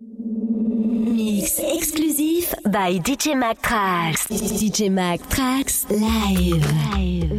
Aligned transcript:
Mix 0.00 1.58
exclusif 1.58 2.54
by 2.70 2.98
DJ 3.00 3.34
Mac 3.36 3.60
Tracks. 3.60 4.28
DJ 4.28 4.90
Mac 4.92 5.18
Tracks 5.28 5.90
live. 5.90 6.62
live. 6.94 7.37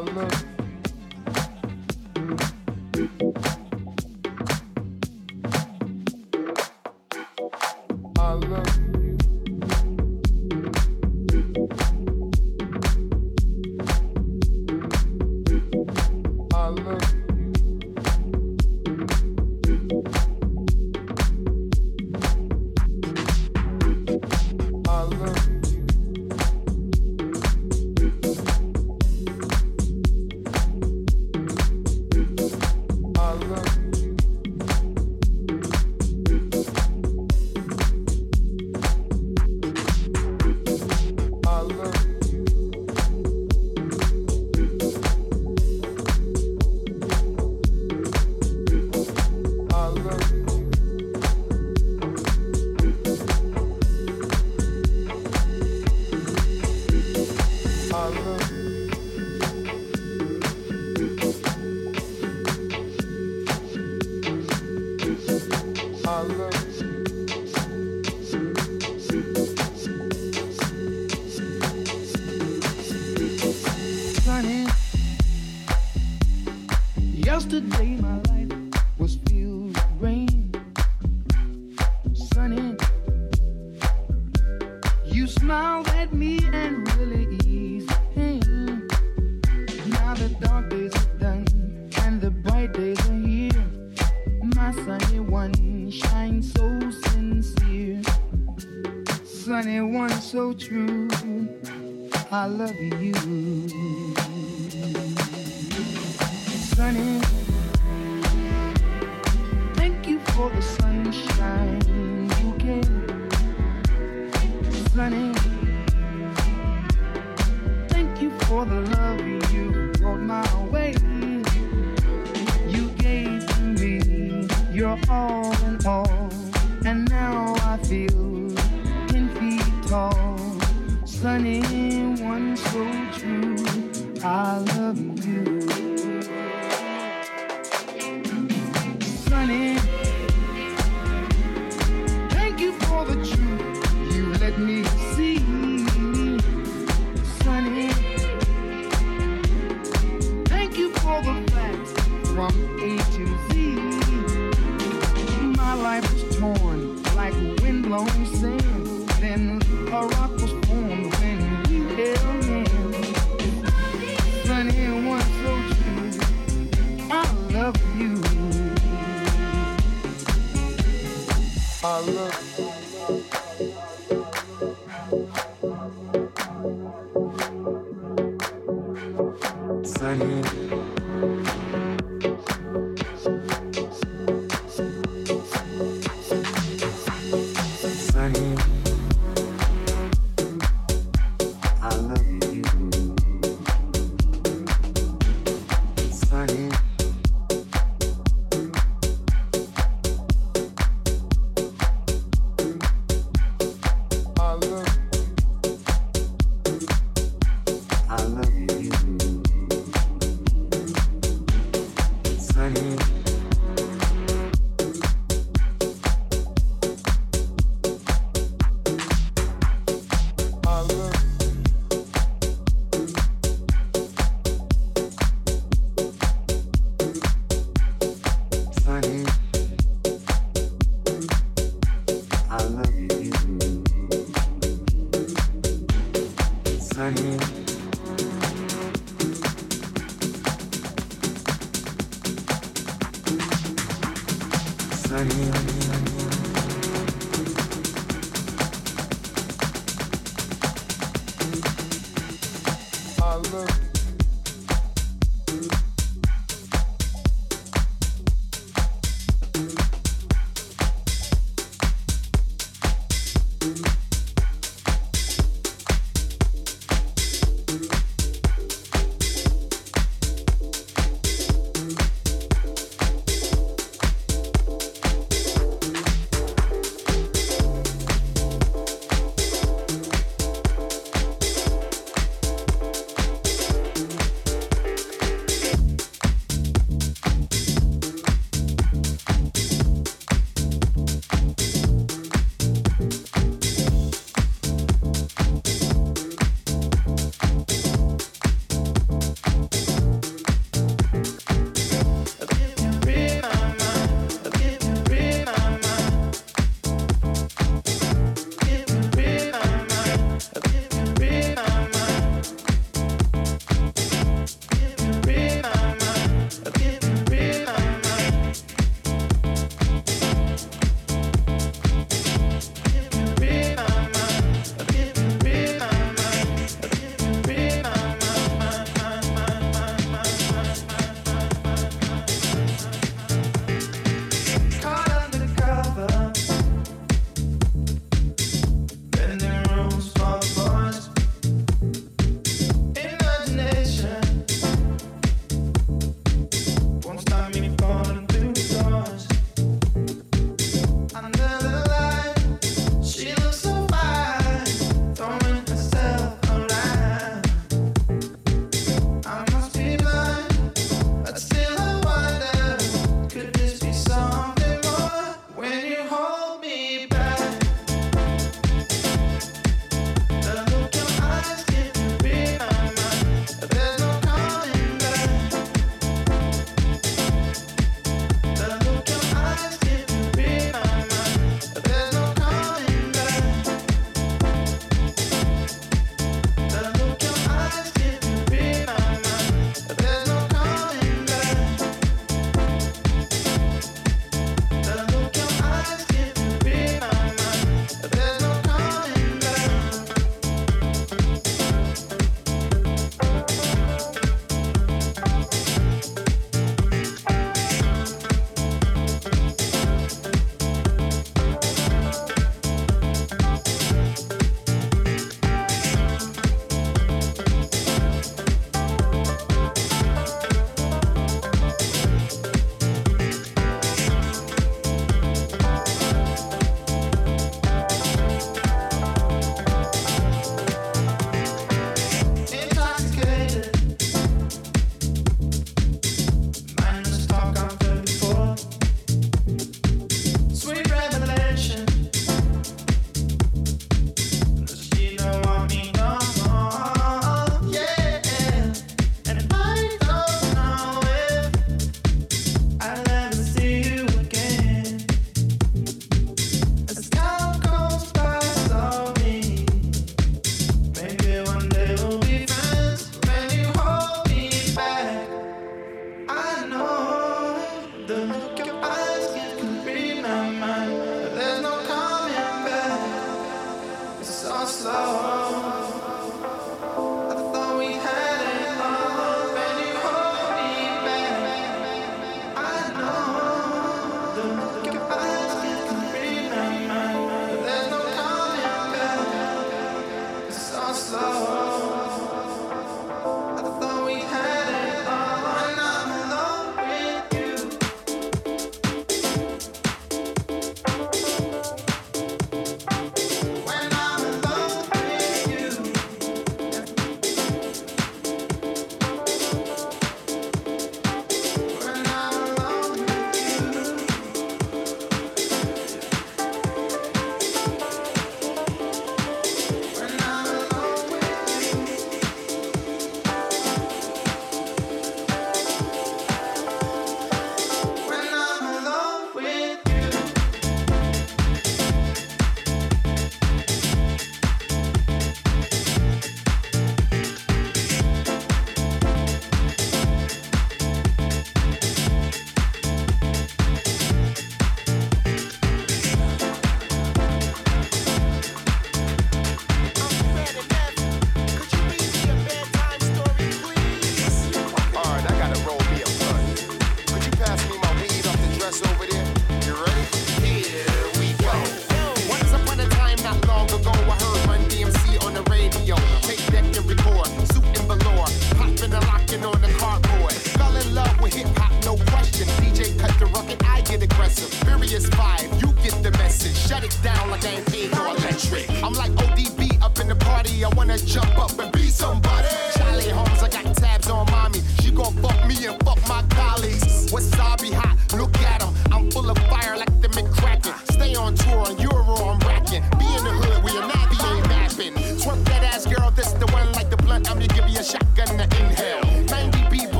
look. 0.00 0.49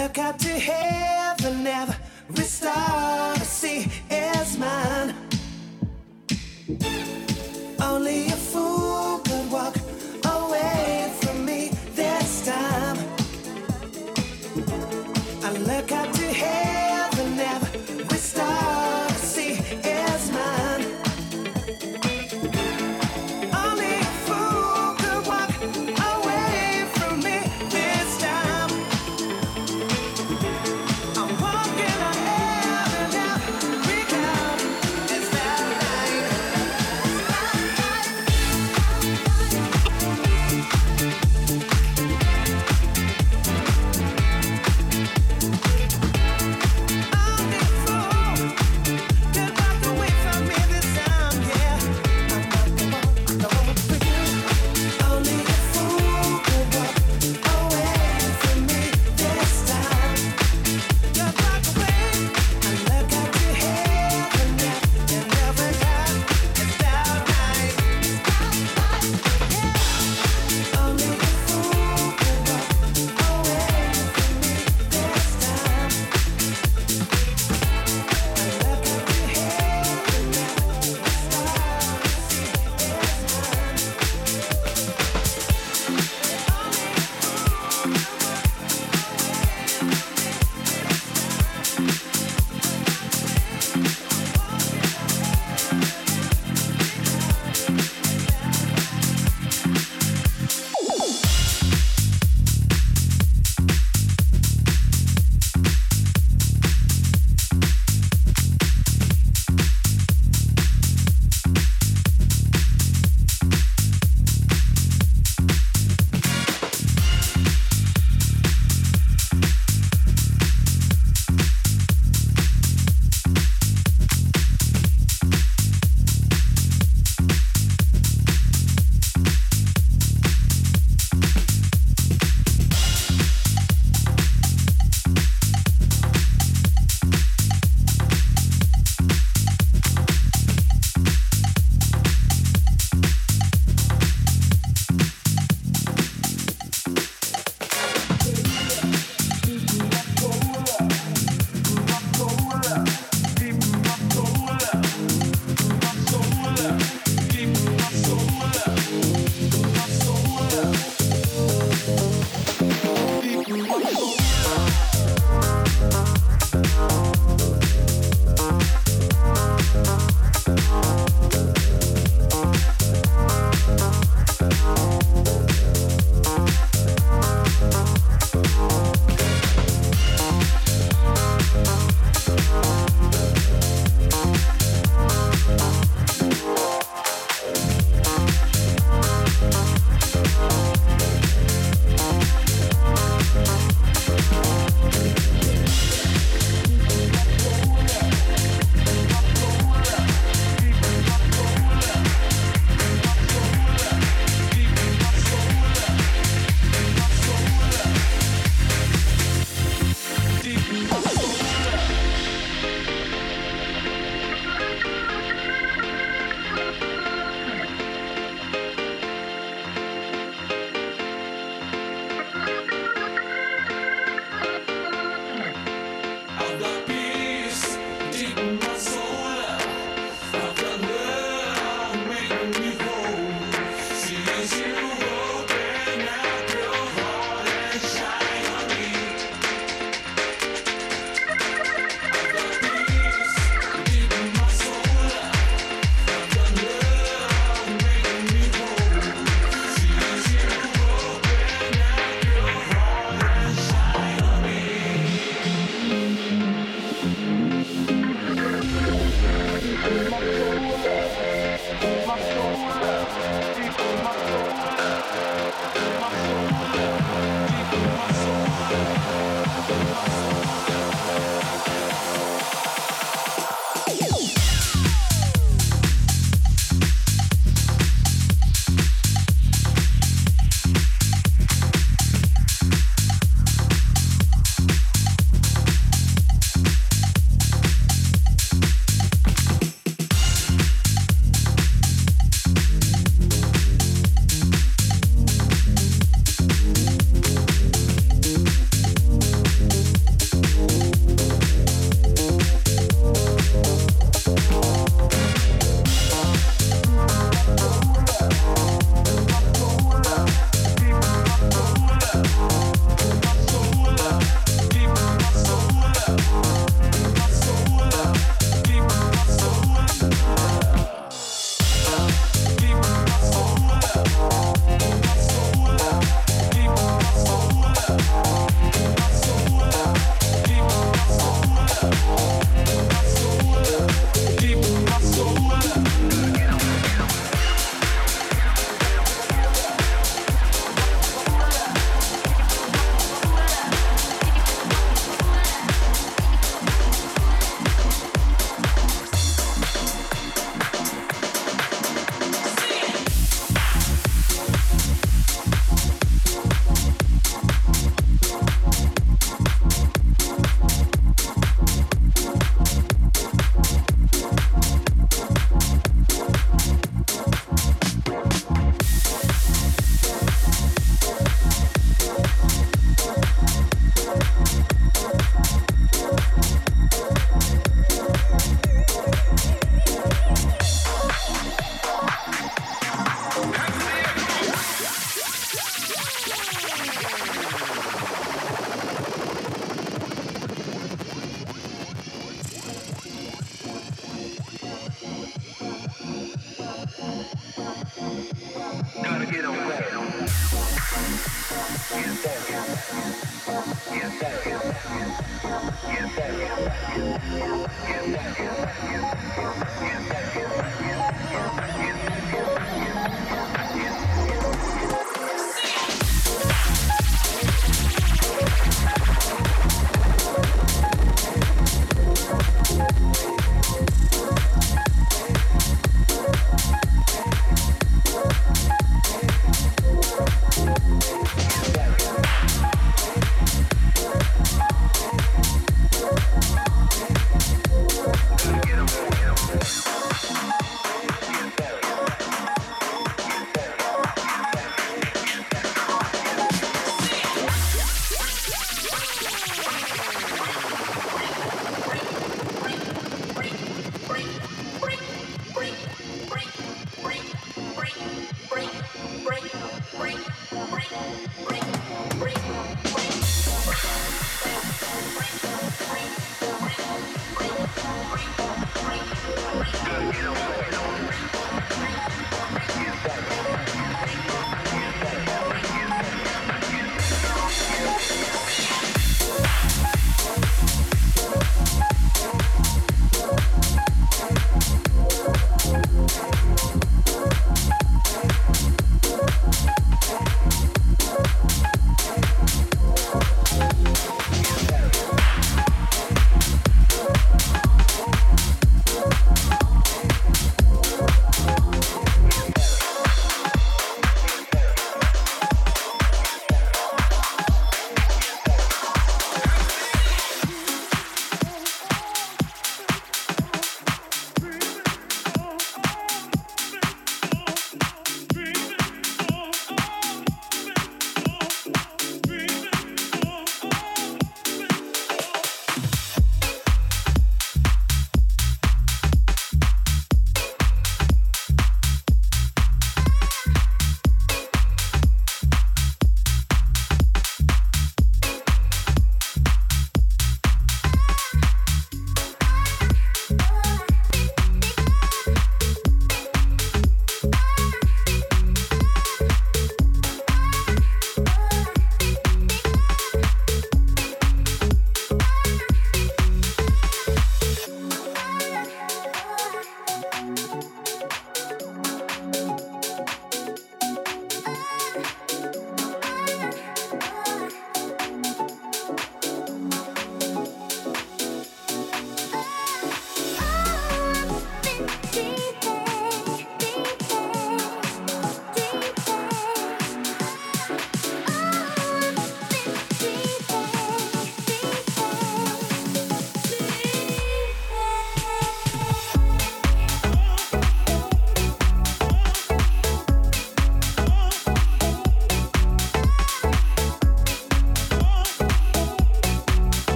Look 0.00 0.14
got 0.14 0.38
to 0.38 0.48
heaven. 0.48 0.89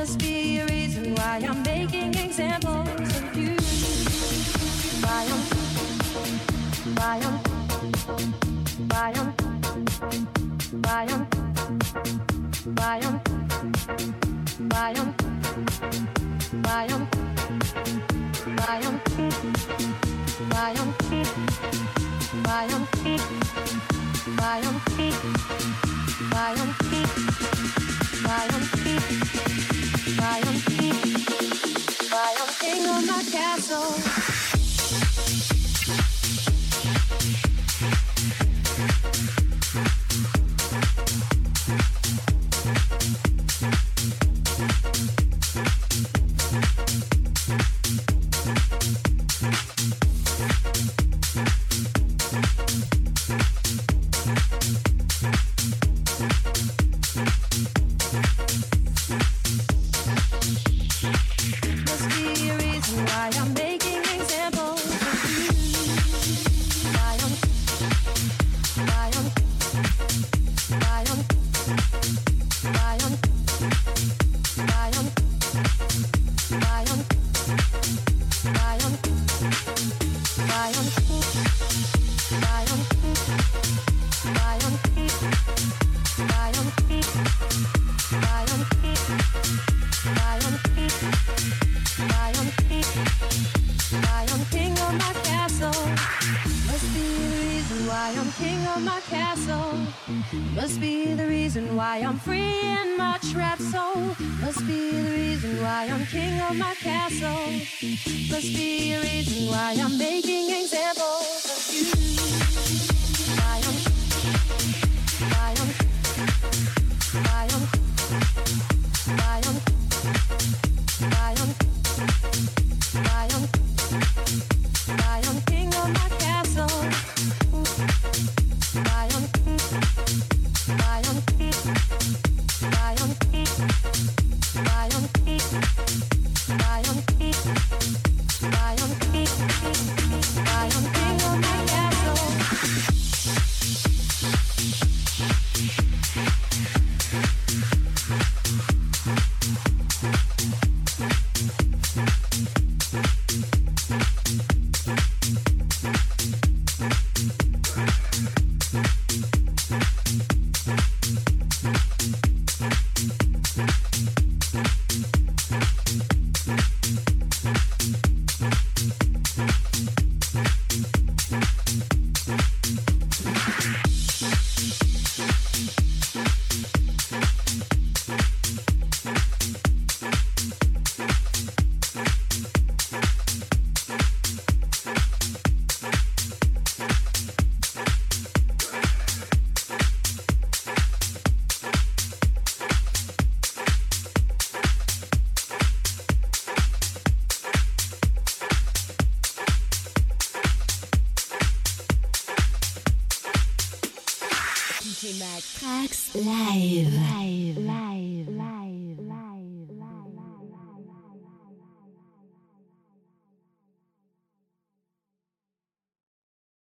must 0.00 0.18
be 0.18 0.58
a 0.58 0.66
reason 0.66 1.14
why 1.14 1.44
I'm 1.46 1.62
making 1.62 2.14
examples 2.14 2.88
of 2.88 3.36
you. 3.36 3.54
Why 5.04 5.26
I'm, 5.32 5.42
why 6.96 7.16
I'm, 7.26 7.36
why 8.88 9.12
I'm, 9.20 9.28
why 10.80 11.04
I'm, 11.10 11.26
why 12.78 12.98
I'm, 13.04 13.16
why 13.58 13.76
I'm, 13.76 13.94
why 14.70 14.94
I'm, 14.96 15.12
why 16.64 16.86
I'm, 16.88 16.96
why 16.96 16.96
I'm, 16.96 17.04
why 22.44 22.64
I'm, 22.70 22.86
why 24.38 24.60
I'm, 24.60 24.80
why 26.32 26.54
I'm. 26.56 26.79
soul. 33.70 34.19